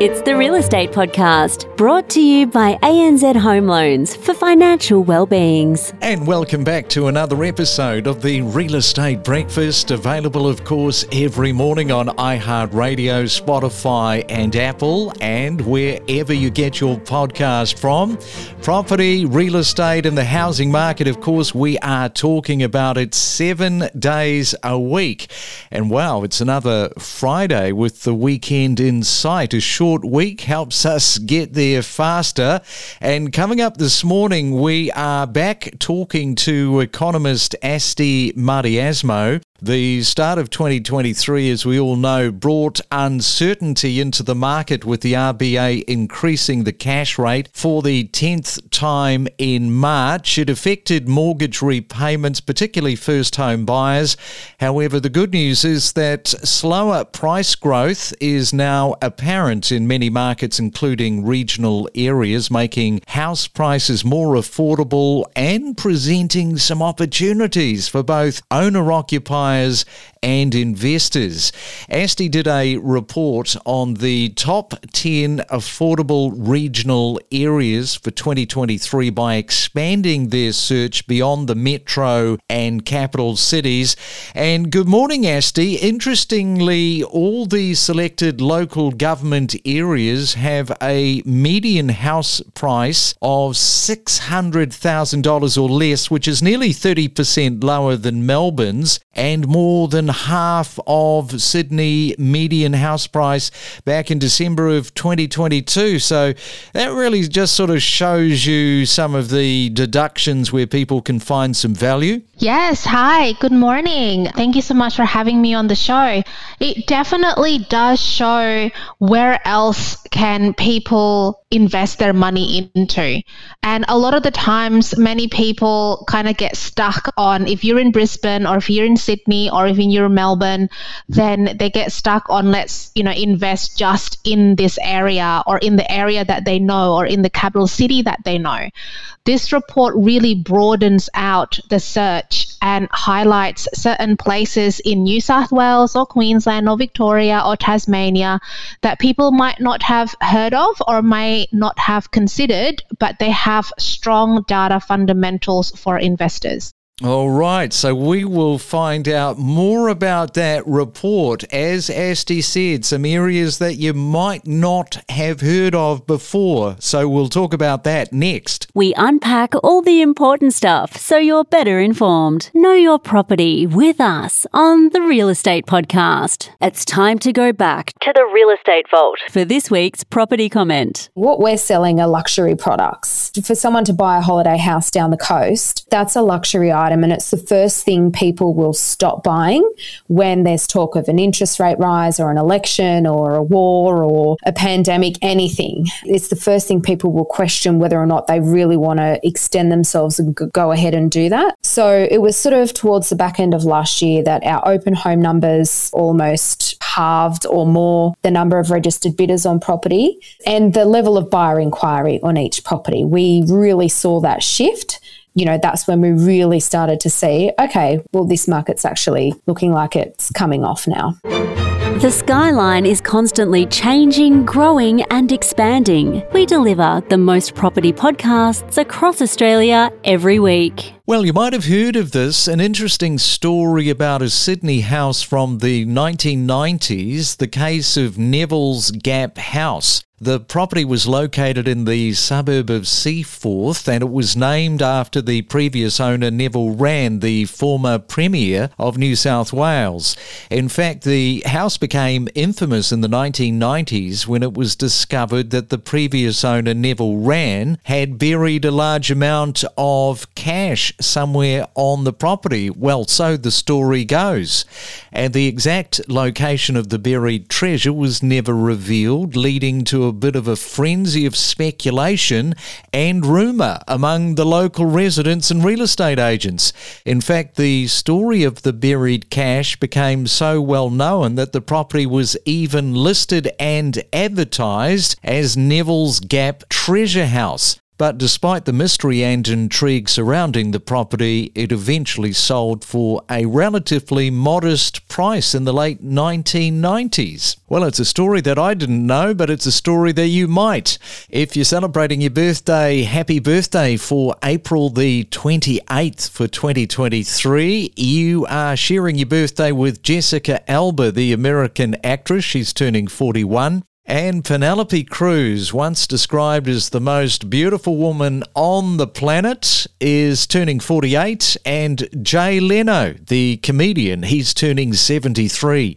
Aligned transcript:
It's 0.00 0.22
the 0.22 0.34
Real 0.34 0.54
Estate 0.54 0.92
Podcast, 0.92 1.76
brought 1.76 2.08
to 2.08 2.22
you 2.22 2.46
by 2.46 2.78
ANZ 2.82 3.36
Home 3.36 3.66
Loans 3.66 4.16
for 4.16 4.32
financial 4.32 5.04
well-beings. 5.04 5.92
And 6.00 6.26
welcome 6.26 6.64
back 6.64 6.88
to 6.88 7.08
another 7.08 7.44
episode 7.44 8.06
of 8.06 8.22
the 8.22 8.40
Real 8.40 8.76
Estate 8.76 9.22
Breakfast, 9.22 9.90
available, 9.90 10.46
of 10.48 10.64
course, 10.64 11.04
every 11.12 11.52
morning 11.52 11.92
on 11.92 12.06
iHeartRadio, 12.06 13.24
Spotify, 13.24 14.24
and 14.30 14.56
Apple, 14.56 15.12
and 15.20 15.60
wherever 15.60 16.32
you 16.32 16.48
get 16.48 16.80
your 16.80 16.96
podcast 16.96 17.78
from. 17.78 18.16
Property, 18.62 19.26
real 19.26 19.56
estate, 19.56 20.06
and 20.06 20.16
the 20.16 20.24
housing 20.24 20.70
market, 20.70 21.08
of 21.08 21.20
course, 21.20 21.54
we 21.54 21.76
are 21.80 22.08
talking 22.08 22.62
about 22.62 22.96
it 22.96 23.14
seven 23.14 23.90
days 23.98 24.54
a 24.62 24.80
week. 24.80 25.30
And 25.70 25.90
wow, 25.90 26.22
it's 26.22 26.40
another 26.40 26.88
Friday 26.98 27.72
with 27.72 28.04
the 28.04 28.14
weekend 28.14 28.80
in 28.80 29.02
sight. 29.02 29.52
A 29.52 29.60
short 29.60 29.89
short 29.90 30.04
week 30.04 30.42
helps 30.42 30.86
us 30.86 31.18
get 31.18 31.52
there 31.52 31.82
faster. 31.82 32.60
And 33.00 33.32
coming 33.32 33.60
up 33.60 33.76
this 33.76 34.04
morning, 34.04 34.60
we 34.60 34.92
are 34.92 35.26
back 35.26 35.68
talking 35.80 36.36
to 36.36 36.78
economist 36.78 37.56
Asti 37.60 38.32
Mardiasmo. 38.34 39.42
The 39.62 40.02
start 40.04 40.38
of 40.38 40.48
2023, 40.48 41.50
as 41.50 41.66
we 41.66 41.78
all 41.78 41.96
know, 41.96 42.30
brought 42.32 42.80
uncertainty 42.90 44.00
into 44.00 44.22
the 44.22 44.34
market 44.34 44.86
with 44.86 45.02
the 45.02 45.12
RBA 45.12 45.84
increasing 45.84 46.64
the 46.64 46.72
cash 46.72 47.18
rate 47.18 47.50
for 47.52 47.82
the 47.82 48.04
10th 48.04 48.70
time 48.70 49.28
in 49.36 49.70
March. 49.70 50.38
It 50.38 50.48
affected 50.48 51.10
mortgage 51.10 51.60
repayments, 51.60 52.40
particularly 52.40 52.96
first 52.96 53.36
home 53.36 53.66
buyers. 53.66 54.16
However, 54.60 54.98
the 54.98 55.10
good 55.10 55.32
news 55.32 55.62
is 55.62 55.92
that 55.92 56.26
slower 56.28 57.04
price 57.04 57.54
growth 57.54 58.14
is 58.18 58.54
now 58.54 58.94
apparent 59.02 59.70
in 59.70 59.86
many 59.86 60.08
markets, 60.08 60.58
including 60.58 61.26
regional 61.26 61.86
areas, 61.94 62.50
making 62.50 63.02
house 63.08 63.46
prices 63.46 64.06
more 64.06 64.36
affordable 64.36 65.26
and 65.36 65.76
presenting 65.76 66.56
some 66.56 66.80
opportunities 66.80 67.88
for 67.88 68.02
both 68.02 68.40
owner 68.50 68.90
occupiers 68.90 69.49
buyers 69.50 69.84
and 70.22 70.54
investors. 70.54 71.50
ASTI 71.88 72.28
did 72.28 72.46
a 72.46 72.76
report 72.76 73.56
on 73.64 73.94
the 73.94 74.28
top 74.30 74.74
10 74.92 75.38
affordable 75.50 76.32
regional 76.36 77.18
areas 77.32 77.94
for 77.94 78.10
2023 78.10 79.08
by 79.10 79.36
expanding 79.36 80.28
their 80.28 80.52
search 80.52 81.06
beyond 81.06 81.48
the 81.48 81.54
metro 81.54 82.36
and 82.48 82.84
capital 82.84 83.36
cities. 83.36 83.96
And 84.34 84.70
good 84.70 84.88
morning, 84.88 85.26
ASTI. 85.26 85.76
Interestingly, 85.76 87.02
all 87.02 87.46
the 87.46 87.72
selected 87.74 88.42
local 88.42 88.90
government 88.90 89.56
areas 89.64 90.34
have 90.34 90.70
a 90.82 91.22
median 91.24 91.88
house 91.88 92.42
price 92.54 93.14
of 93.22 93.52
$600,000 93.52 95.62
or 95.62 95.68
less, 95.68 96.10
which 96.10 96.26
is 96.28 96.42
nearly 96.42 96.70
30% 96.70 97.64
lower 97.64 97.96
than 97.96 98.26
Melbourne's 98.26 99.00
and 99.14 99.48
more 99.48 99.88
than 99.88 100.09
half 100.12 100.78
of 100.86 101.40
Sydney 101.40 102.14
median 102.18 102.72
house 102.72 103.06
price 103.06 103.50
back 103.84 104.10
in 104.10 104.18
December 104.18 104.68
of 104.68 104.94
2022. 104.94 105.98
So 105.98 106.32
that 106.72 106.92
really 106.92 107.22
just 107.22 107.54
sort 107.54 107.70
of 107.70 107.82
shows 107.82 108.46
you 108.46 108.86
some 108.86 109.14
of 109.14 109.30
the 109.30 109.70
deductions 109.70 110.52
where 110.52 110.66
people 110.66 111.02
can 111.02 111.18
find 111.18 111.56
some 111.56 111.74
value. 111.74 112.22
Yes, 112.38 112.84
hi, 112.84 113.32
good 113.34 113.52
morning. 113.52 114.26
Thank 114.34 114.56
you 114.56 114.62
so 114.62 114.72
much 114.72 114.96
for 114.96 115.04
having 115.04 115.42
me 115.42 115.52
on 115.52 115.66
the 115.66 115.74
show. 115.74 116.22
It 116.58 116.86
definitely 116.86 117.58
does 117.68 118.00
show 118.00 118.70
where 118.98 119.46
else 119.46 119.96
can 120.10 120.54
people 120.54 121.44
invest 121.50 121.98
their 121.98 122.12
money 122.12 122.70
into. 122.74 123.22
And 123.62 123.84
a 123.88 123.98
lot 123.98 124.14
of 124.14 124.22
the 124.22 124.30
times, 124.30 124.96
many 124.96 125.28
people 125.28 126.04
kind 126.08 126.28
of 126.28 126.36
get 126.36 126.56
stuck 126.56 127.12
on 127.16 127.46
if 127.46 127.64
you're 127.64 127.78
in 127.78 127.90
Brisbane 127.90 128.46
or 128.46 128.56
if 128.56 128.70
you're 128.70 128.86
in 128.86 128.96
Sydney 128.96 129.50
or 129.50 129.66
if 129.66 129.76
you're 129.76 129.99
in 130.06 130.14
Melbourne, 130.14 130.68
then 131.08 131.56
they 131.58 131.70
get 131.70 131.92
stuck 131.92 132.28
on 132.28 132.50
let's, 132.50 132.90
you 132.94 133.02
know, 133.02 133.10
invest 133.10 133.78
just 133.78 134.18
in 134.24 134.56
this 134.56 134.78
area 134.82 135.42
or 135.46 135.58
in 135.58 135.76
the 135.76 135.90
area 135.90 136.24
that 136.24 136.44
they 136.44 136.58
know 136.58 136.94
or 136.94 137.06
in 137.06 137.22
the 137.22 137.30
capital 137.30 137.66
city 137.66 138.02
that 138.02 138.20
they 138.24 138.38
know. 138.38 138.68
This 139.24 139.52
report 139.52 139.94
really 139.96 140.34
broadens 140.34 141.10
out 141.14 141.58
the 141.68 141.78
search 141.78 142.46
and 142.62 142.88
highlights 142.90 143.68
certain 143.74 144.16
places 144.16 144.80
in 144.80 145.02
New 145.02 145.20
South 145.20 145.52
Wales 145.52 145.94
or 145.94 146.06
Queensland 146.06 146.68
or 146.68 146.76
Victoria 146.76 147.42
or 147.44 147.56
Tasmania 147.56 148.40
that 148.80 148.98
people 148.98 149.30
might 149.30 149.60
not 149.60 149.82
have 149.82 150.14
heard 150.22 150.54
of 150.54 150.82
or 150.88 151.02
may 151.02 151.46
not 151.52 151.78
have 151.78 152.10
considered, 152.10 152.82
but 152.98 153.18
they 153.18 153.30
have 153.30 153.72
strong 153.78 154.42
data 154.48 154.80
fundamentals 154.80 155.70
for 155.70 155.98
investors. 155.98 156.72
All 157.02 157.30
right, 157.30 157.72
so 157.72 157.94
we 157.94 158.26
will 158.26 158.58
find 158.58 159.08
out 159.08 159.38
more 159.38 159.88
about 159.88 160.34
that 160.34 160.66
report. 160.66 161.44
As 161.44 161.88
Asti 161.88 162.42
said, 162.42 162.84
some 162.84 163.06
areas 163.06 163.56
that 163.56 163.76
you 163.76 163.94
might 163.94 164.46
not 164.46 165.02
have 165.08 165.40
heard 165.40 165.74
of 165.74 166.06
before. 166.06 166.76
So 166.78 167.08
we'll 167.08 167.30
talk 167.30 167.54
about 167.54 167.84
that 167.84 168.12
next. 168.12 168.66
We 168.74 168.92
unpack 168.98 169.54
all 169.64 169.80
the 169.80 170.02
important 170.02 170.52
stuff 170.52 170.94
so 170.98 171.16
you're 171.16 171.44
better 171.44 171.80
informed. 171.80 172.50
Know 172.52 172.74
your 172.74 172.98
property 172.98 173.66
with 173.66 173.98
us 173.98 174.46
on 174.52 174.90
the 174.90 175.00
Real 175.00 175.30
Estate 175.30 175.64
Podcast. 175.64 176.50
It's 176.60 176.84
time 176.84 177.18
to 177.20 177.32
go 177.32 177.50
back 177.50 177.94
to 178.02 178.12
the 178.14 178.28
Real 178.30 178.50
Estate 178.50 178.90
Vault 178.90 179.20
for 179.30 179.46
this 179.46 179.70
week's 179.70 180.04
property 180.04 180.50
comment. 180.50 181.08
What 181.14 181.40
we're 181.40 181.56
selling 181.56 181.98
are 181.98 182.06
luxury 182.06 182.56
products. 182.56 183.30
For 183.42 183.54
someone 183.54 183.86
to 183.86 183.94
buy 183.94 184.18
a 184.18 184.20
holiday 184.20 184.58
house 184.58 184.90
down 184.90 185.10
the 185.10 185.16
coast, 185.16 185.88
that's 185.90 186.14
a 186.14 186.20
luxury 186.20 186.70
item 186.70 186.89
And 186.90 187.12
it's 187.12 187.30
the 187.30 187.36
first 187.36 187.84
thing 187.84 188.12
people 188.12 188.54
will 188.54 188.72
stop 188.72 189.22
buying 189.22 189.68
when 190.08 190.42
there's 190.42 190.66
talk 190.66 190.96
of 190.96 191.08
an 191.08 191.18
interest 191.18 191.60
rate 191.60 191.78
rise 191.78 192.18
or 192.20 192.30
an 192.30 192.38
election 192.38 193.06
or 193.06 193.34
a 193.34 193.42
war 193.42 194.02
or 194.04 194.36
a 194.44 194.52
pandemic, 194.52 195.16
anything. 195.22 195.86
It's 196.04 196.28
the 196.28 196.36
first 196.36 196.66
thing 196.68 196.82
people 196.82 197.12
will 197.12 197.24
question 197.24 197.78
whether 197.78 197.98
or 197.98 198.06
not 198.06 198.26
they 198.26 198.40
really 198.40 198.76
want 198.76 198.98
to 198.98 199.20
extend 199.26 199.70
themselves 199.70 200.18
and 200.18 200.34
go 200.52 200.72
ahead 200.72 200.94
and 200.94 201.10
do 201.10 201.28
that. 201.28 201.56
So 201.62 202.06
it 202.10 202.18
was 202.18 202.36
sort 202.36 202.54
of 202.54 202.74
towards 202.74 203.10
the 203.10 203.16
back 203.16 203.40
end 203.40 203.54
of 203.54 203.64
last 203.64 204.02
year 204.02 204.22
that 204.24 204.44
our 204.44 204.66
open 204.66 204.94
home 204.94 205.20
numbers 205.20 205.90
almost 205.92 206.76
halved 206.82 207.46
or 207.46 207.66
more 207.66 208.14
the 208.22 208.30
number 208.30 208.58
of 208.58 208.70
registered 208.70 209.16
bidders 209.16 209.46
on 209.46 209.60
property 209.60 210.18
and 210.46 210.74
the 210.74 210.84
level 210.84 211.16
of 211.16 211.30
buyer 211.30 211.60
inquiry 211.60 212.20
on 212.22 212.36
each 212.36 212.64
property. 212.64 213.04
We 213.04 213.44
really 213.48 213.88
saw 213.88 214.20
that 214.20 214.42
shift 214.42 215.00
you 215.34 215.44
know, 215.44 215.58
that's 215.62 215.86
when 215.86 216.00
we 216.00 216.10
really 216.10 216.60
started 216.60 217.00
to 217.00 217.10
see, 217.10 217.52
okay, 217.60 218.00
well, 218.12 218.24
this 218.24 218.48
market's 218.48 218.84
actually 218.84 219.34
looking 219.46 219.72
like 219.72 219.96
it's 219.96 220.30
coming 220.32 220.64
off 220.64 220.86
now. 220.86 221.16
The 222.00 222.10
skyline 222.10 222.86
is 222.86 223.00
constantly 223.00 223.66
changing, 223.66 224.46
growing, 224.46 225.02
and 225.10 225.30
expanding. 225.30 226.22
We 226.32 226.46
deliver 226.46 227.02
the 227.10 227.18
most 227.18 227.54
property 227.54 227.92
podcasts 227.92 228.78
across 228.78 229.20
Australia 229.20 229.92
every 230.04 230.38
week. 230.38 230.94
Well, 231.10 231.26
you 231.26 231.32
might 231.32 231.54
have 231.54 231.64
heard 231.64 231.96
of 231.96 232.12
this 232.12 232.46
an 232.46 232.60
interesting 232.60 233.18
story 233.18 233.90
about 233.90 234.22
a 234.22 234.30
Sydney 234.30 234.82
house 234.82 235.22
from 235.22 235.58
the 235.58 235.84
1990s, 235.84 237.38
the 237.38 237.48
case 237.48 237.96
of 237.96 238.16
Neville's 238.16 238.92
Gap 238.92 239.36
House. 239.36 240.04
The 240.22 240.38
property 240.38 240.84
was 240.84 241.06
located 241.06 241.66
in 241.66 241.86
the 241.86 242.12
suburb 242.12 242.68
of 242.68 242.86
Seaforth 242.86 243.88
and 243.88 244.02
it 244.02 244.10
was 244.10 244.36
named 244.36 244.82
after 244.82 245.22
the 245.22 245.40
previous 245.40 245.98
owner 245.98 246.30
Neville 246.30 246.76
Wran, 246.76 247.22
the 247.22 247.46
former 247.46 247.98
Premier 247.98 248.68
of 248.78 248.98
New 248.98 249.16
South 249.16 249.50
Wales. 249.50 250.18
In 250.50 250.68
fact, 250.68 251.04
the 251.04 251.42
house 251.46 251.78
became 251.78 252.28
infamous 252.34 252.92
in 252.92 253.00
the 253.00 253.08
1990s 253.08 254.26
when 254.26 254.42
it 254.42 254.52
was 254.52 254.76
discovered 254.76 255.48
that 255.52 255.70
the 255.70 255.78
previous 255.78 256.44
owner 256.44 256.74
Neville 256.74 257.16
Wran 257.16 257.78
had 257.84 258.18
buried 258.18 258.66
a 258.66 258.70
large 258.70 259.10
amount 259.10 259.64
of 259.78 260.34
cash 260.34 260.92
somewhere 261.00 261.66
on 261.74 262.04
the 262.04 262.12
property. 262.12 262.70
Well, 262.70 263.04
so 263.06 263.36
the 263.36 263.50
story 263.50 264.04
goes. 264.04 264.64
And 265.12 265.32
the 265.32 265.46
exact 265.46 266.08
location 266.08 266.76
of 266.76 266.88
the 266.88 266.98
buried 266.98 267.48
treasure 267.48 267.92
was 267.92 268.22
never 268.22 268.54
revealed, 268.54 269.36
leading 269.36 269.84
to 269.84 270.04
a 270.04 270.12
bit 270.12 270.36
of 270.36 270.48
a 270.48 270.56
frenzy 270.56 271.26
of 271.26 271.36
speculation 271.36 272.54
and 272.92 273.24
rumour 273.24 273.80
among 273.88 274.34
the 274.34 274.46
local 274.46 274.86
residents 274.86 275.50
and 275.50 275.64
real 275.64 275.82
estate 275.82 276.18
agents. 276.18 276.72
In 277.04 277.20
fact, 277.20 277.56
the 277.56 277.86
story 277.86 278.44
of 278.44 278.62
the 278.62 278.72
buried 278.72 279.30
cash 279.30 279.76
became 279.76 280.26
so 280.26 280.60
well 280.60 280.90
known 280.90 281.34
that 281.34 281.52
the 281.52 281.60
property 281.60 282.06
was 282.06 282.36
even 282.44 282.94
listed 282.94 283.50
and 283.58 284.02
advertised 284.12 285.18
as 285.22 285.56
Neville's 285.56 286.20
Gap 286.20 286.68
Treasure 286.68 287.26
House. 287.26 287.80
But 288.00 288.16
despite 288.16 288.64
the 288.64 288.72
mystery 288.72 289.22
and 289.22 289.46
intrigue 289.46 290.08
surrounding 290.08 290.70
the 290.70 290.80
property, 290.80 291.52
it 291.54 291.70
eventually 291.70 292.32
sold 292.32 292.82
for 292.82 293.20
a 293.30 293.44
relatively 293.44 294.30
modest 294.30 295.06
price 295.06 295.54
in 295.54 295.64
the 295.64 295.74
late 295.74 296.02
1990s. 296.02 297.58
Well, 297.68 297.84
it's 297.84 297.98
a 297.98 298.06
story 298.06 298.40
that 298.40 298.58
I 298.58 298.72
didn't 298.72 299.06
know, 299.06 299.34
but 299.34 299.50
it's 299.50 299.66
a 299.66 299.70
story 299.70 300.12
that 300.12 300.28
you 300.28 300.48
might. 300.48 300.96
If 301.28 301.54
you're 301.54 301.66
celebrating 301.66 302.22
your 302.22 302.30
birthday, 302.30 303.02
happy 303.02 303.38
birthday 303.38 303.98
for 303.98 304.34
April 304.42 304.88
the 304.88 305.24
28th 305.24 306.30
for 306.30 306.48
2023. 306.48 307.92
You 307.96 308.46
are 308.46 308.78
sharing 308.78 309.16
your 309.16 309.26
birthday 309.26 309.72
with 309.72 310.02
Jessica 310.02 310.70
Alba, 310.70 311.12
the 311.12 311.34
American 311.34 311.98
actress. 312.02 312.46
She's 312.46 312.72
turning 312.72 313.08
41. 313.08 313.84
And 314.06 314.44
Penelope 314.44 315.04
Cruz, 315.04 315.72
once 315.72 316.06
described 316.06 316.68
as 316.68 316.90
the 316.90 317.00
most 317.00 317.48
beautiful 317.48 317.96
woman 317.96 318.42
on 318.54 318.96
the 318.96 319.06
planet, 319.06 319.86
is 320.00 320.46
turning 320.46 320.80
48. 320.80 321.56
And 321.64 322.08
Jay 322.22 322.58
Leno, 322.60 323.12
the 323.12 323.58
comedian, 323.58 324.24
he's 324.24 324.52
turning 324.52 324.94
73. 324.94 325.96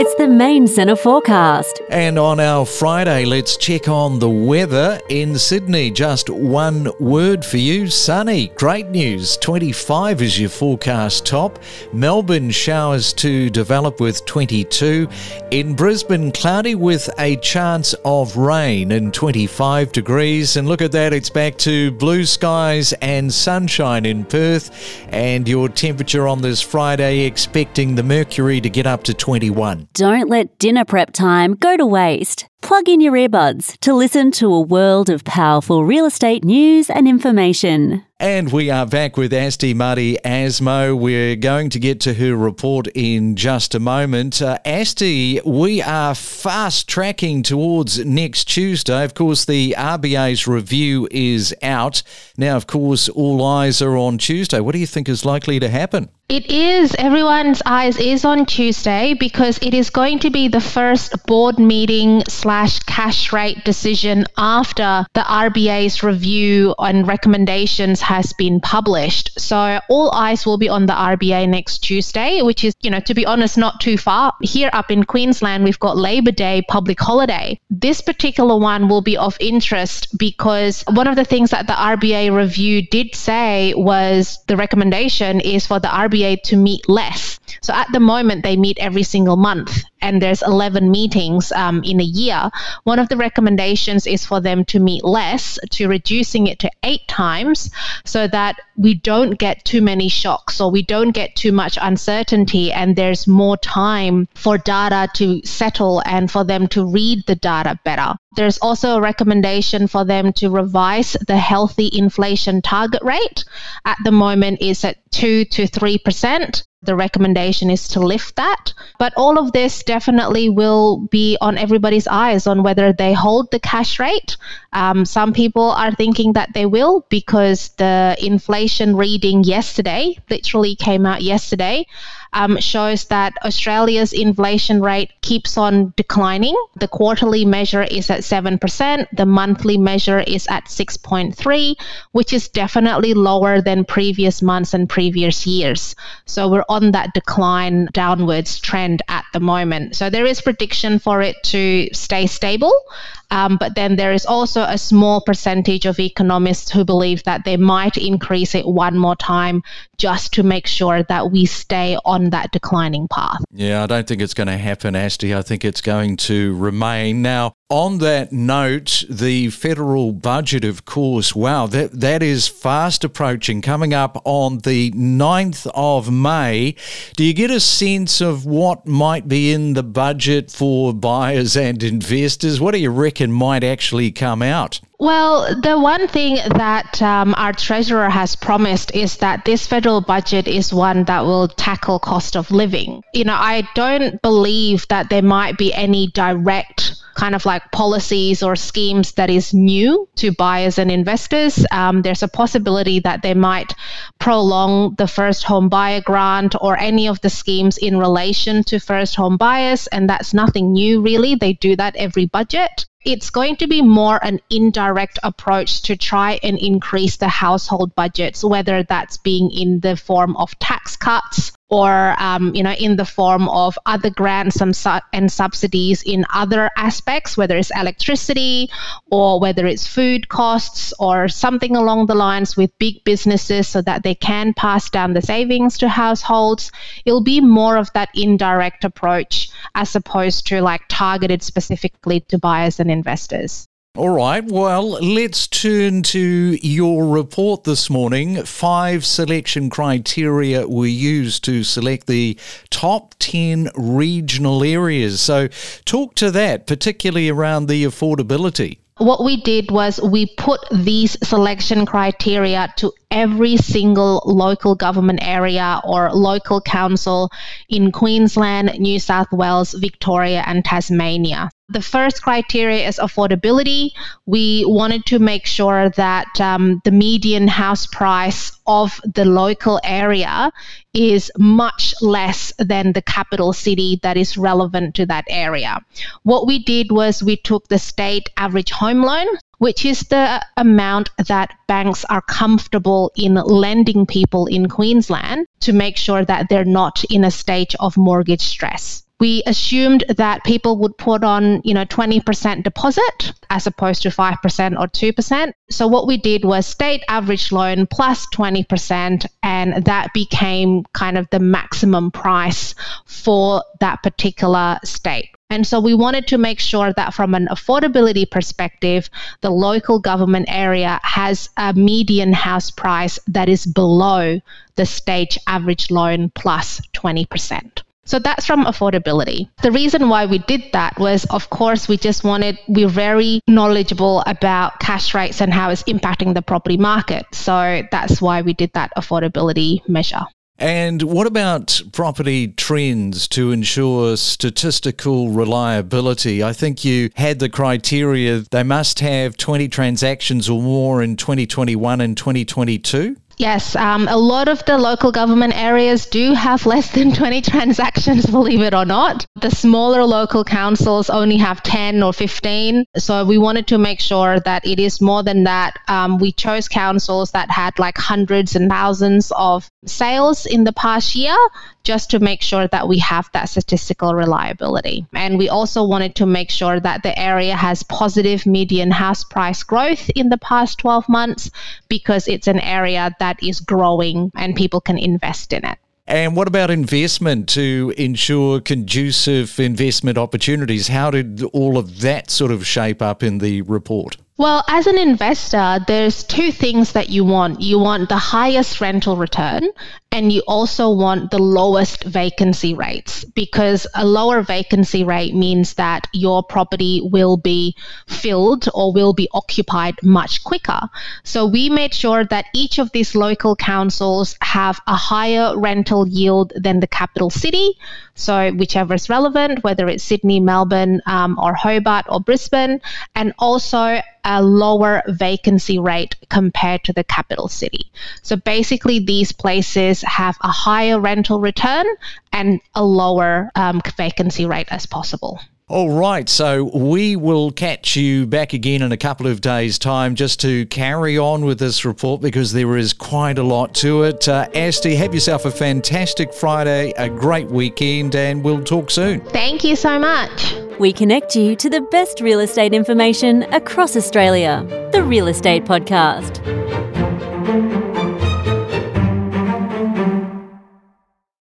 It's 0.00 0.14
the 0.14 0.28
main 0.28 0.68
centre 0.68 0.94
forecast. 0.94 1.82
And 1.90 2.20
on 2.20 2.38
our 2.38 2.64
Friday, 2.64 3.24
let's 3.24 3.56
check 3.56 3.88
on 3.88 4.20
the 4.20 4.30
weather 4.30 5.00
in 5.08 5.36
Sydney. 5.36 5.90
Just 5.90 6.30
one 6.30 6.88
word 7.00 7.44
for 7.44 7.56
you 7.56 7.88
sunny. 7.88 8.52
Great 8.54 8.90
news. 8.90 9.36
25 9.38 10.22
is 10.22 10.38
your 10.38 10.50
forecast 10.50 11.26
top. 11.26 11.58
Melbourne 11.92 12.52
showers 12.52 13.12
to 13.14 13.50
develop 13.50 13.98
with 13.98 14.24
22. 14.24 15.08
In 15.50 15.74
Brisbane, 15.74 16.30
cloudy 16.30 16.76
with 16.76 17.10
a 17.18 17.34
chance 17.38 17.92
of 18.04 18.36
rain 18.36 18.92
and 18.92 19.12
25 19.12 19.90
degrees. 19.90 20.56
And 20.56 20.68
look 20.68 20.80
at 20.80 20.92
that, 20.92 21.12
it's 21.12 21.28
back 21.28 21.58
to 21.58 21.90
blue 21.90 22.24
skies 22.24 22.92
and 23.02 23.34
sunshine 23.34 24.06
in 24.06 24.24
Perth. 24.24 25.08
And 25.08 25.48
your 25.48 25.68
temperature 25.68 26.28
on 26.28 26.40
this 26.40 26.60
Friday, 26.60 27.22
expecting 27.22 27.96
the 27.96 28.04
mercury 28.04 28.60
to 28.60 28.70
get 28.70 28.86
up 28.86 29.02
to 29.02 29.12
21. 29.12 29.87
Don't 29.92 30.28
let 30.28 30.58
dinner 30.58 30.84
prep 30.84 31.12
time 31.12 31.54
go 31.54 31.76
to 31.76 31.86
waste. 31.86 32.46
Plug 32.62 32.88
in 32.88 33.00
your 33.00 33.14
earbuds 33.14 33.78
to 33.80 33.94
listen 33.94 34.30
to 34.32 34.52
a 34.52 34.60
world 34.60 35.08
of 35.08 35.24
powerful 35.24 35.84
real 35.84 36.06
estate 36.06 36.44
news 36.44 36.90
and 36.90 37.08
information. 37.08 38.04
And 38.20 38.50
we 38.50 38.68
are 38.68 38.84
back 38.84 39.16
with 39.16 39.32
Asti 39.32 39.74
Mardiasmo. 39.74 40.98
We're 40.98 41.36
going 41.36 41.70
to 41.70 41.78
get 41.78 42.00
to 42.00 42.14
her 42.14 42.34
report 42.34 42.88
in 42.88 43.36
just 43.36 43.76
a 43.76 43.78
moment. 43.78 44.42
Uh, 44.42 44.58
Asti, 44.64 45.40
we 45.44 45.80
are 45.80 46.16
fast 46.16 46.88
tracking 46.88 47.44
towards 47.44 48.04
next 48.04 48.46
Tuesday. 48.46 49.04
Of 49.04 49.14
course, 49.14 49.44
the 49.44 49.76
RBA's 49.78 50.48
review 50.48 51.06
is 51.12 51.54
out. 51.62 52.02
Now, 52.36 52.56
of 52.56 52.66
course, 52.66 53.08
all 53.08 53.46
eyes 53.46 53.80
are 53.80 53.96
on 53.96 54.18
Tuesday. 54.18 54.58
What 54.58 54.72
do 54.72 54.80
you 54.80 54.86
think 54.88 55.08
is 55.08 55.24
likely 55.24 55.60
to 55.60 55.68
happen? 55.68 56.08
It 56.28 56.50
is. 56.50 56.94
Everyone's 56.98 57.62
eyes 57.64 57.98
is 57.98 58.26
on 58.26 58.44
Tuesday 58.44 59.14
because 59.14 59.58
it 59.62 59.72
is 59.72 59.88
going 59.88 60.18
to 60.18 60.28
be 60.28 60.48
the 60.48 60.60
first 60.60 61.24
board 61.24 61.58
meeting 61.58 62.22
slash 62.28 62.80
cash 62.80 63.32
rate 63.32 63.64
decision 63.64 64.26
after 64.36 65.06
the 65.14 65.22
RBA's 65.22 66.02
review 66.02 66.74
and 66.78 67.08
recommendations 67.08 68.02
has 68.08 68.32
been 68.32 68.58
published. 68.58 69.38
So 69.38 69.80
all 69.90 70.10
eyes 70.12 70.46
will 70.46 70.56
be 70.56 70.70
on 70.70 70.86
the 70.86 70.94
RBA 70.94 71.46
next 71.46 71.80
Tuesday, 71.80 72.40
which 72.40 72.64
is, 72.64 72.74
you 72.80 72.90
know, 72.90 73.00
to 73.00 73.12
be 73.12 73.26
honest, 73.26 73.58
not 73.58 73.82
too 73.82 73.98
far. 73.98 74.32
Here 74.40 74.70
up 74.72 74.90
in 74.90 75.04
Queensland, 75.04 75.62
we've 75.62 75.78
got 75.78 75.98
Labor 75.98 76.30
Day 76.30 76.62
public 76.70 76.98
holiday. 76.98 77.60
This 77.68 78.00
particular 78.00 78.58
one 78.58 78.88
will 78.88 79.02
be 79.02 79.18
of 79.18 79.36
interest 79.40 80.16
because 80.16 80.82
one 80.88 81.06
of 81.06 81.16
the 81.16 81.24
things 81.26 81.50
that 81.50 81.66
the 81.66 81.74
RBA 81.74 82.34
review 82.34 82.80
did 82.80 83.14
say 83.14 83.74
was 83.76 84.38
the 84.46 84.56
recommendation 84.56 85.40
is 85.40 85.66
for 85.66 85.78
the 85.78 85.88
RBA 85.88 86.40
to 86.44 86.56
meet 86.56 86.88
less. 86.88 87.38
So 87.60 87.74
at 87.74 87.92
the 87.92 88.00
moment, 88.00 88.42
they 88.42 88.56
meet 88.56 88.78
every 88.78 89.02
single 89.02 89.36
month 89.36 89.84
and 90.00 90.22
there's 90.22 90.42
11 90.42 90.90
meetings 90.90 91.52
um, 91.52 91.82
in 91.84 92.00
a 92.00 92.04
year. 92.04 92.50
One 92.84 92.98
of 92.98 93.08
the 93.08 93.16
recommendations 93.16 94.06
is 94.06 94.24
for 94.24 94.40
them 94.40 94.64
to 94.66 94.78
meet 94.78 95.04
less, 95.04 95.58
to 95.70 95.88
reducing 95.88 96.46
it 96.46 96.58
to 96.60 96.70
eight 96.82 97.06
times 97.08 97.70
so 98.04 98.26
that 98.28 98.56
we 98.76 98.94
don't 98.94 99.38
get 99.38 99.64
too 99.64 99.82
many 99.82 100.08
shocks 100.08 100.60
or 100.60 100.70
we 100.70 100.82
don't 100.82 101.10
get 101.10 101.36
too 101.36 101.52
much 101.52 101.78
uncertainty 101.80 102.72
and 102.72 102.96
there's 102.96 103.26
more 103.26 103.56
time 103.56 104.28
for 104.34 104.58
data 104.58 105.08
to 105.14 105.40
settle 105.44 106.02
and 106.06 106.30
for 106.30 106.44
them 106.44 106.66
to 106.68 106.86
read 106.86 107.24
the 107.26 107.34
data 107.34 107.78
better. 107.84 108.14
There's 108.36 108.58
also 108.58 108.96
a 108.96 109.00
recommendation 109.00 109.88
for 109.88 110.04
them 110.04 110.32
to 110.34 110.48
revise 110.48 111.16
the 111.26 111.36
healthy 111.36 111.90
inflation 111.92 112.62
target 112.62 113.02
rate. 113.02 113.44
At 113.84 113.98
the 114.04 114.12
moment, 114.12 114.62
is 114.62 114.84
at 114.84 114.98
2 115.10 115.46
to 115.46 115.66
3%. 115.66 116.62
The 116.88 116.96
recommendation 116.96 117.68
is 117.68 117.86
to 117.88 118.00
lift 118.00 118.36
that. 118.36 118.72
But 118.98 119.12
all 119.14 119.38
of 119.38 119.52
this 119.52 119.82
definitely 119.82 120.48
will 120.48 120.96
be 121.10 121.36
on 121.38 121.58
everybody's 121.58 122.08
eyes 122.08 122.46
on 122.46 122.62
whether 122.62 122.94
they 122.94 123.12
hold 123.12 123.50
the 123.50 123.60
cash 123.60 123.98
rate. 123.98 124.38
Um, 124.72 125.04
some 125.04 125.34
people 125.34 125.70
are 125.70 125.92
thinking 125.92 126.32
that 126.32 126.54
they 126.54 126.64
will 126.64 127.04
because 127.10 127.68
the 127.76 128.16
inflation 128.18 128.96
reading 128.96 129.44
yesterday, 129.44 130.16
literally 130.30 130.76
came 130.76 131.04
out 131.04 131.20
yesterday, 131.20 131.84
um, 132.32 132.58
shows 132.58 133.04
that 133.06 133.34
Australia's 133.44 134.12
inflation 134.12 134.82
rate 134.82 135.12
keeps 135.22 135.56
on 135.56 135.92
declining. 135.96 136.54
The 136.76 136.88
quarterly 136.88 137.44
measure 137.44 137.82
is 137.82 138.10
at 138.10 138.20
7%, 138.20 139.06
the 139.12 139.26
monthly 139.26 139.78
measure 139.78 140.20
is 140.20 140.46
at 140.48 140.66
6.3, 140.66 141.74
which 142.12 142.32
is 142.32 142.48
definitely 142.48 143.14
lower 143.14 143.60
than 143.60 143.84
previous 143.84 144.42
months 144.42 144.74
and 144.74 144.88
previous 144.88 145.46
years. 145.46 145.94
So 146.26 146.48
we're 146.48 146.64
on 146.68 146.92
that 146.92 147.14
decline 147.14 147.88
downwards 147.92 148.58
trend 148.58 149.02
at 149.08 149.24
the 149.32 149.40
moment. 149.40 149.96
So 149.96 150.10
there 150.10 150.26
is 150.26 150.40
prediction 150.40 150.98
for 150.98 151.22
it 151.22 151.36
to 151.44 151.88
stay 151.92 152.26
stable. 152.26 152.72
Um, 153.30 153.58
but 153.58 153.74
then 153.74 153.96
there 153.96 154.12
is 154.12 154.24
also 154.24 154.62
a 154.62 154.78
small 154.78 155.20
percentage 155.20 155.84
of 155.84 156.00
economists 156.00 156.70
who 156.70 156.84
believe 156.84 157.22
that 157.24 157.44
they 157.44 157.58
might 157.58 157.98
increase 157.98 158.54
it 158.54 158.66
one 158.66 158.96
more 158.96 159.16
time 159.16 159.62
just 159.98 160.32
to 160.34 160.42
make 160.42 160.66
sure 160.66 161.02
that 161.02 161.30
we 161.30 161.44
stay 161.44 161.98
on 162.04 162.17
that 162.30 162.50
declining 162.52 163.08
path. 163.08 163.40
Yeah, 163.52 163.82
I 163.82 163.86
don't 163.86 164.06
think 164.06 164.20
it's 164.20 164.34
going 164.34 164.48
to 164.48 164.58
happen, 164.58 164.94
Asti. 164.94 165.34
I 165.34 165.42
think 165.42 165.64
it's 165.64 165.80
going 165.80 166.16
to 166.18 166.56
remain. 166.56 167.22
Now, 167.22 167.54
on 167.70 167.98
that 167.98 168.32
note, 168.32 169.04
the 169.10 169.50
federal 169.50 170.12
budget, 170.12 170.64
of 170.64 170.86
course, 170.86 171.34
wow, 171.34 171.66
that, 171.66 171.92
that 171.92 172.22
is 172.22 172.48
fast 172.48 173.04
approaching, 173.04 173.60
coming 173.60 173.92
up 173.92 174.22
on 174.24 174.56
the 174.60 174.90
9th 174.92 175.70
of 175.74 176.10
May. 176.10 176.74
Do 177.14 177.24
you 177.24 177.34
get 177.34 177.50
a 177.50 177.60
sense 177.60 178.22
of 178.22 178.46
what 178.46 178.86
might 178.86 179.28
be 179.28 179.52
in 179.52 179.74
the 179.74 179.82
budget 179.82 180.50
for 180.50 180.94
buyers 180.94 181.58
and 181.58 181.82
investors? 181.82 182.58
What 182.58 182.72
do 182.72 182.78
you 182.78 182.90
reckon 182.90 183.30
might 183.32 183.62
actually 183.62 184.12
come 184.12 184.40
out? 184.40 184.80
Well, 184.98 185.54
the 185.60 185.78
one 185.78 186.08
thing 186.08 186.36
that 186.56 187.02
um, 187.02 187.34
our 187.36 187.52
treasurer 187.52 188.08
has 188.08 188.34
promised 188.34 188.94
is 188.94 189.18
that 189.18 189.44
this 189.44 189.66
federal 189.66 190.00
budget 190.00 190.48
is 190.48 190.72
one 190.72 191.04
that 191.04 191.20
will 191.20 191.48
tackle 191.48 191.98
cost 191.98 192.34
of 192.34 192.50
living. 192.50 193.04
You 193.12 193.24
know, 193.24 193.36
I 193.36 193.68
don't 193.74 194.20
believe 194.22 194.88
that 194.88 195.10
there 195.10 195.22
might 195.22 195.58
be 195.58 195.72
any 195.74 196.08
direct 196.08 196.94
kind 197.18 197.34
of 197.34 197.44
like 197.44 197.72
policies 197.72 198.44
or 198.44 198.54
schemes 198.54 199.12
that 199.12 199.28
is 199.28 199.52
new 199.52 200.08
to 200.14 200.30
buyers 200.30 200.78
and 200.78 200.88
investors. 200.88 201.66
Um, 201.72 202.02
there's 202.02 202.22
a 202.22 202.28
possibility 202.28 203.00
that 203.00 203.22
they 203.22 203.34
might 203.34 203.74
prolong 204.20 204.94
the 204.94 205.08
first 205.08 205.42
home 205.42 205.68
buyer 205.68 206.00
grant 206.00 206.54
or 206.60 206.78
any 206.78 207.08
of 207.08 207.20
the 207.20 207.28
schemes 207.28 207.76
in 207.76 207.98
relation 207.98 208.62
to 208.64 208.78
first 208.78 209.16
home 209.16 209.36
buyers, 209.36 209.88
and 209.88 210.08
that's 210.08 210.32
nothing 210.32 210.72
new 210.72 211.02
really. 211.02 211.34
They 211.34 211.54
do 211.54 211.74
that 211.76 211.96
every 211.96 212.26
budget 212.26 212.86
it's 213.04 213.30
going 213.30 213.56
to 213.56 213.66
be 213.66 213.80
more 213.80 214.18
an 214.22 214.38
indirect 214.50 215.18
approach 215.22 215.82
to 215.82 215.96
try 215.96 216.38
and 216.42 216.58
increase 216.58 217.16
the 217.16 217.28
household 217.28 217.94
budgets, 217.94 218.44
whether 218.44 218.82
that's 218.82 219.16
being 219.16 219.50
in 219.50 219.80
the 219.80 219.96
form 219.96 220.36
of 220.36 220.58
tax 220.58 220.96
cuts 220.96 221.52
or 221.70 222.14
um, 222.18 222.54
you 222.54 222.62
know 222.62 222.72
in 222.72 222.96
the 222.96 223.04
form 223.04 223.48
of 223.48 223.78
other 223.86 224.10
grants 224.10 224.60
and, 224.60 224.74
su- 224.74 225.00
and 225.12 225.30
subsidies 225.30 226.02
in 226.02 226.24
other 226.32 226.70
aspects 226.76 227.36
whether 227.36 227.56
it's 227.56 227.70
electricity 227.78 228.70
or 229.10 229.38
whether 229.40 229.66
it's 229.66 229.86
food 229.86 230.28
costs 230.28 230.94
or 230.98 231.28
something 231.28 231.76
along 231.76 232.06
the 232.06 232.14
lines 232.14 232.56
with 232.56 232.76
big 232.78 233.04
businesses 233.04 233.68
so 233.68 233.82
that 233.82 234.02
they 234.02 234.14
can 234.14 234.54
pass 234.54 234.88
down 234.90 235.12
the 235.12 235.22
savings 235.22 235.78
to 235.78 235.88
households. 235.88 236.70
It'll 237.04 237.22
be 237.22 237.40
more 237.40 237.76
of 237.76 237.92
that 237.92 238.10
indirect 238.14 238.84
approach 238.84 239.50
as 239.74 239.94
opposed 239.94 240.46
to 240.48 240.62
like 240.62 240.82
targeted 240.88 241.42
specifically 241.42 242.20
to 242.28 242.38
buyers 242.38 242.80
and 242.80 242.90
investors 242.90 243.68
all 243.98 244.10
right, 244.10 244.44
well, 244.44 244.90
let's 244.90 245.48
turn 245.48 246.04
to 246.04 246.56
your 246.62 247.04
report 247.04 247.64
this 247.64 247.90
morning. 247.90 248.44
Five 248.44 249.04
selection 249.04 249.70
criteria 249.70 250.68
were 250.68 250.86
used 250.86 251.42
to 251.46 251.64
select 251.64 252.06
the 252.06 252.38
top 252.70 253.16
10 253.18 253.70
regional 253.74 254.62
areas. 254.62 255.20
So, 255.20 255.48
talk 255.84 256.14
to 256.14 256.30
that, 256.30 256.68
particularly 256.68 257.28
around 257.28 257.66
the 257.66 257.82
affordability. 257.82 258.78
What 258.98 259.24
we 259.24 259.42
did 259.42 259.72
was 259.72 260.00
we 260.00 260.26
put 260.26 260.60
these 260.70 261.16
selection 261.26 261.84
criteria 261.84 262.72
to 262.76 262.92
every 263.10 263.56
single 263.56 264.22
local 264.24 264.74
government 264.74 265.20
area 265.22 265.80
or 265.84 266.12
local 266.12 266.60
council 266.60 267.30
in 267.68 267.92
Queensland, 267.92 268.78
New 268.78 268.98
South 268.98 269.32
Wales, 269.32 269.72
Victoria, 269.72 270.42
and 270.46 270.64
Tasmania. 270.64 271.50
The 271.70 271.82
first 271.82 272.22
criteria 272.22 272.88
is 272.88 272.98
affordability. 272.98 273.90
We 274.24 274.64
wanted 274.66 275.04
to 275.06 275.18
make 275.18 275.46
sure 275.46 275.90
that 275.90 276.40
um, 276.40 276.80
the 276.84 276.90
median 276.90 277.46
house 277.46 277.86
price 277.86 278.52
of 278.66 278.98
the 279.04 279.26
local 279.26 279.78
area 279.84 280.50
is 280.94 281.30
much 281.36 281.94
less 282.00 282.54
than 282.58 282.92
the 282.92 283.02
capital 283.02 283.52
city 283.52 284.00
that 284.02 284.16
is 284.16 284.38
relevant 284.38 284.94
to 284.94 285.06
that 285.06 285.24
area. 285.28 285.78
What 286.22 286.46
we 286.46 286.58
did 286.58 286.90
was 286.90 287.22
we 287.22 287.36
took 287.36 287.68
the 287.68 287.78
state 287.78 288.30
average 288.38 288.70
home 288.70 289.02
loan, 289.02 289.26
which 289.58 289.84
is 289.84 290.00
the 290.02 290.40
amount 290.56 291.10
that 291.26 291.52
banks 291.66 292.04
are 292.06 292.22
comfortable 292.22 293.12
in 293.16 293.34
lending 293.34 294.06
people 294.06 294.46
in 294.46 294.68
Queensland 294.68 295.46
to 295.60 295.72
make 295.72 295.96
sure 295.96 296.24
that 296.24 296.48
they're 296.48 296.64
not 296.64 297.04
in 297.10 297.24
a 297.24 297.30
stage 297.30 297.74
of 297.80 297.96
mortgage 297.96 298.42
stress 298.42 299.02
we 299.20 299.42
assumed 299.46 300.04
that 300.16 300.44
people 300.44 300.76
would 300.78 300.96
put 300.96 301.24
on, 301.24 301.60
you 301.64 301.74
know, 301.74 301.84
20% 301.84 302.62
deposit 302.62 303.32
as 303.50 303.66
opposed 303.66 304.02
to 304.02 304.10
5% 304.10 304.80
or 304.80 304.86
2%. 304.86 305.52
So 305.70 305.86
what 305.88 306.06
we 306.06 306.16
did 306.16 306.44
was 306.44 306.66
state 306.66 307.02
average 307.08 307.50
loan 307.50 307.86
plus 307.86 308.26
20% 308.34 309.26
and 309.42 309.84
that 309.84 310.12
became 310.14 310.84
kind 310.92 311.18
of 311.18 311.28
the 311.30 311.40
maximum 311.40 312.10
price 312.10 312.74
for 313.06 313.64
that 313.80 314.02
particular 314.02 314.78
state. 314.84 315.30
And 315.50 315.66
so 315.66 315.80
we 315.80 315.94
wanted 315.94 316.26
to 316.28 316.38
make 316.38 316.60
sure 316.60 316.92
that 316.92 317.14
from 317.14 317.34
an 317.34 317.48
affordability 317.50 318.30
perspective, 318.30 319.08
the 319.40 319.50
local 319.50 319.98
government 319.98 320.46
area 320.48 321.00
has 321.02 321.48
a 321.56 321.72
median 321.72 322.34
house 322.34 322.70
price 322.70 323.18
that 323.28 323.48
is 323.48 323.64
below 323.64 324.40
the 324.76 324.86
state 324.86 325.38
average 325.46 325.90
loan 325.90 326.30
plus 326.34 326.82
20%. 326.94 327.82
So 328.08 328.18
that's 328.18 328.46
from 328.46 328.64
affordability. 328.64 329.50
The 329.62 329.70
reason 329.70 330.08
why 330.08 330.24
we 330.24 330.38
did 330.38 330.62
that 330.72 330.98
was, 330.98 331.26
of 331.26 331.50
course, 331.50 331.88
we 331.88 331.98
just 331.98 332.24
wanted, 332.24 332.58
we're 332.66 332.88
very 332.88 333.42
knowledgeable 333.46 334.22
about 334.26 334.80
cash 334.80 335.12
rates 335.14 335.42
and 335.42 335.52
how 335.52 335.68
it's 335.68 335.82
impacting 335.82 336.32
the 336.32 336.40
property 336.40 336.78
market. 336.78 337.26
So 337.32 337.82
that's 337.90 338.22
why 338.22 338.40
we 338.40 338.54
did 338.54 338.72
that 338.72 338.92
affordability 338.96 339.86
measure. 339.86 340.22
And 340.58 341.02
what 341.02 341.26
about 341.26 341.82
property 341.92 342.48
trends 342.48 343.28
to 343.28 343.52
ensure 343.52 344.16
statistical 344.16 345.28
reliability? 345.28 346.42
I 346.42 346.52
think 346.54 346.84
you 346.86 347.10
had 347.14 347.38
the 347.38 347.48
criteria 347.48 348.40
they 348.50 348.64
must 348.64 349.00
have 349.00 349.36
20 349.36 349.68
transactions 349.68 350.48
or 350.48 350.60
more 350.60 351.02
in 351.02 351.16
2021 351.16 352.00
and 352.00 352.16
2022. 352.16 353.16
Yes, 353.38 353.76
um, 353.76 354.08
a 354.08 354.16
lot 354.16 354.48
of 354.48 354.64
the 354.64 354.76
local 354.76 355.12
government 355.12 355.56
areas 355.56 356.06
do 356.06 356.34
have 356.34 356.66
less 356.66 356.90
than 356.94 357.12
20 357.12 357.40
transactions, 357.42 358.26
believe 358.26 358.60
it 358.60 358.74
or 358.74 358.84
not. 358.84 359.24
The 359.36 359.50
smaller 359.50 360.04
local 360.04 360.42
councils 360.42 361.08
only 361.08 361.36
have 361.36 361.62
10 361.62 362.02
or 362.02 362.12
15. 362.12 362.84
So 362.96 363.24
we 363.24 363.38
wanted 363.38 363.68
to 363.68 363.78
make 363.78 364.00
sure 364.00 364.40
that 364.40 364.66
it 364.66 364.80
is 364.80 365.00
more 365.00 365.22
than 365.22 365.44
that. 365.44 365.78
Um, 365.86 366.18
we 366.18 366.32
chose 366.32 366.66
councils 366.66 367.30
that 367.30 367.48
had 367.50 367.78
like 367.78 367.96
hundreds 367.96 368.56
and 368.56 368.68
thousands 368.68 369.32
of 369.36 369.70
sales 369.86 370.44
in 370.44 370.64
the 370.64 370.72
past 370.72 371.14
year 371.14 371.36
just 371.84 372.10
to 372.10 372.18
make 372.18 372.42
sure 372.42 372.66
that 372.68 372.86
we 372.86 372.98
have 372.98 373.30
that 373.32 373.48
statistical 373.48 374.14
reliability. 374.14 375.06
And 375.14 375.38
we 375.38 375.48
also 375.48 375.84
wanted 375.84 376.16
to 376.16 376.26
make 376.26 376.50
sure 376.50 376.78
that 376.80 377.02
the 377.02 377.18
area 377.18 377.56
has 377.56 377.82
positive 377.82 378.44
median 378.44 378.90
house 378.90 379.24
price 379.24 379.62
growth 379.62 380.10
in 380.10 380.28
the 380.28 380.36
past 380.36 380.78
12 380.80 381.08
months 381.08 381.50
because 381.88 382.28
it's 382.28 382.46
an 382.46 382.60
area 382.60 383.14
that 383.28 383.42
is 383.42 383.60
growing 383.60 384.30
and 384.34 384.56
people 384.56 384.80
can 384.80 384.98
invest 384.98 385.52
in 385.52 385.64
it. 385.64 385.78
And 386.06 386.34
what 386.34 386.48
about 386.48 386.70
investment 386.70 387.50
to 387.50 387.92
ensure 387.98 388.60
conducive 388.60 389.60
investment 389.60 390.16
opportunities? 390.16 390.88
How 390.88 391.10
did 391.10 391.42
all 391.52 391.76
of 391.76 392.00
that 392.00 392.30
sort 392.30 392.50
of 392.50 392.66
shape 392.66 393.02
up 393.02 393.22
in 393.22 393.38
the 393.38 393.60
report? 393.62 394.16
Well, 394.38 394.62
as 394.68 394.86
an 394.86 394.98
investor, 394.98 395.80
there's 395.88 396.22
two 396.22 396.52
things 396.52 396.92
that 396.92 397.08
you 397.08 397.24
want. 397.24 397.60
You 397.60 397.80
want 397.80 398.08
the 398.08 398.16
highest 398.16 398.80
rental 398.80 399.16
return 399.16 399.68
and 400.12 400.32
you 400.32 400.42
also 400.46 400.90
want 400.90 401.32
the 401.32 401.40
lowest 401.40 402.04
vacancy 402.04 402.72
rates 402.72 403.24
because 403.24 403.86
a 403.94 404.06
lower 404.06 404.42
vacancy 404.42 405.02
rate 405.02 405.34
means 405.34 405.74
that 405.74 406.06
your 406.12 406.42
property 406.44 407.00
will 407.04 407.36
be 407.36 407.74
filled 408.06 408.68
or 408.74 408.92
will 408.92 409.12
be 409.12 409.28
occupied 409.32 409.96
much 410.02 410.44
quicker. 410.44 410.80
So 411.24 411.44
we 411.44 411.68
made 411.68 411.92
sure 411.92 412.24
that 412.26 412.46
each 412.54 412.78
of 412.78 412.92
these 412.92 413.16
local 413.16 413.56
councils 413.56 414.36
have 414.40 414.80
a 414.86 414.94
higher 414.94 415.58
rental 415.58 416.06
yield 416.06 416.52
than 416.54 416.78
the 416.78 416.86
capital 416.86 417.28
city. 417.28 417.76
So 418.14 418.52
whichever 418.52 418.94
is 418.94 419.10
relevant, 419.10 419.62
whether 419.62 419.88
it's 419.88 420.04
Sydney, 420.04 420.40
Melbourne, 420.40 421.02
um, 421.06 421.38
or 421.38 421.54
Hobart 421.54 422.06
or 422.08 422.20
Brisbane, 422.20 422.80
and 423.14 423.34
also 423.38 424.00
a 424.28 424.42
lower 424.42 425.02
vacancy 425.08 425.78
rate 425.78 426.14
compared 426.28 426.84
to 426.84 426.92
the 426.92 427.02
capital 427.02 427.48
city. 427.48 427.90
So 428.22 428.36
basically, 428.36 428.98
these 428.98 429.32
places 429.32 430.02
have 430.02 430.36
a 430.42 430.50
higher 430.50 431.00
rental 431.00 431.40
return 431.40 431.86
and 432.30 432.60
a 432.74 432.84
lower 432.84 433.50
um, 433.54 433.80
vacancy 433.96 434.44
rate 434.44 434.68
as 434.70 434.84
possible. 434.84 435.40
All 435.70 435.90
right, 435.90 436.26
so 436.26 436.64
we 436.64 437.14
will 437.14 437.50
catch 437.50 437.94
you 437.94 438.26
back 438.26 438.54
again 438.54 438.80
in 438.80 438.90
a 438.90 438.96
couple 438.96 439.26
of 439.26 439.42
days' 439.42 439.78
time 439.78 440.14
just 440.14 440.40
to 440.40 440.64
carry 440.64 441.18
on 441.18 441.44
with 441.44 441.58
this 441.58 441.84
report 441.84 442.22
because 442.22 442.54
there 442.54 442.78
is 442.78 442.94
quite 442.94 443.36
a 443.36 443.42
lot 443.42 443.74
to 443.74 444.04
it. 444.04 444.26
Uh, 444.26 444.48
Asti, 444.54 444.96
have 444.96 445.12
yourself 445.12 445.44
a 445.44 445.50
fantastic 445.50 446.32
Friday, 446.32 446.94
a 446.96 447.10
great 447.10 447.48
weekend, 447.48 448.14
and 448.14 448.42
we'll 448.42 448.64
talk 448.64 448.90
soon. 448.90 449.20
Thank 449.26 449.62
you 449.62 449.76
so 449.76 449.98
much. 449.98 450.54
We 450.80 450.90
connect 450.90 451.36
you 451.36 451.54
to 451.56 451.68
the 451.68 451.82
best 451.82 452.22
real 452.22 452.40
estate 452.40 452.72
information 452.72 453.42
across 453.52 453.94
Australia. 453.94 454.64
The 454.92 455.02
Real 455.02 455.28
Estate 455.28 455.66
Podcast. 455.66 456.67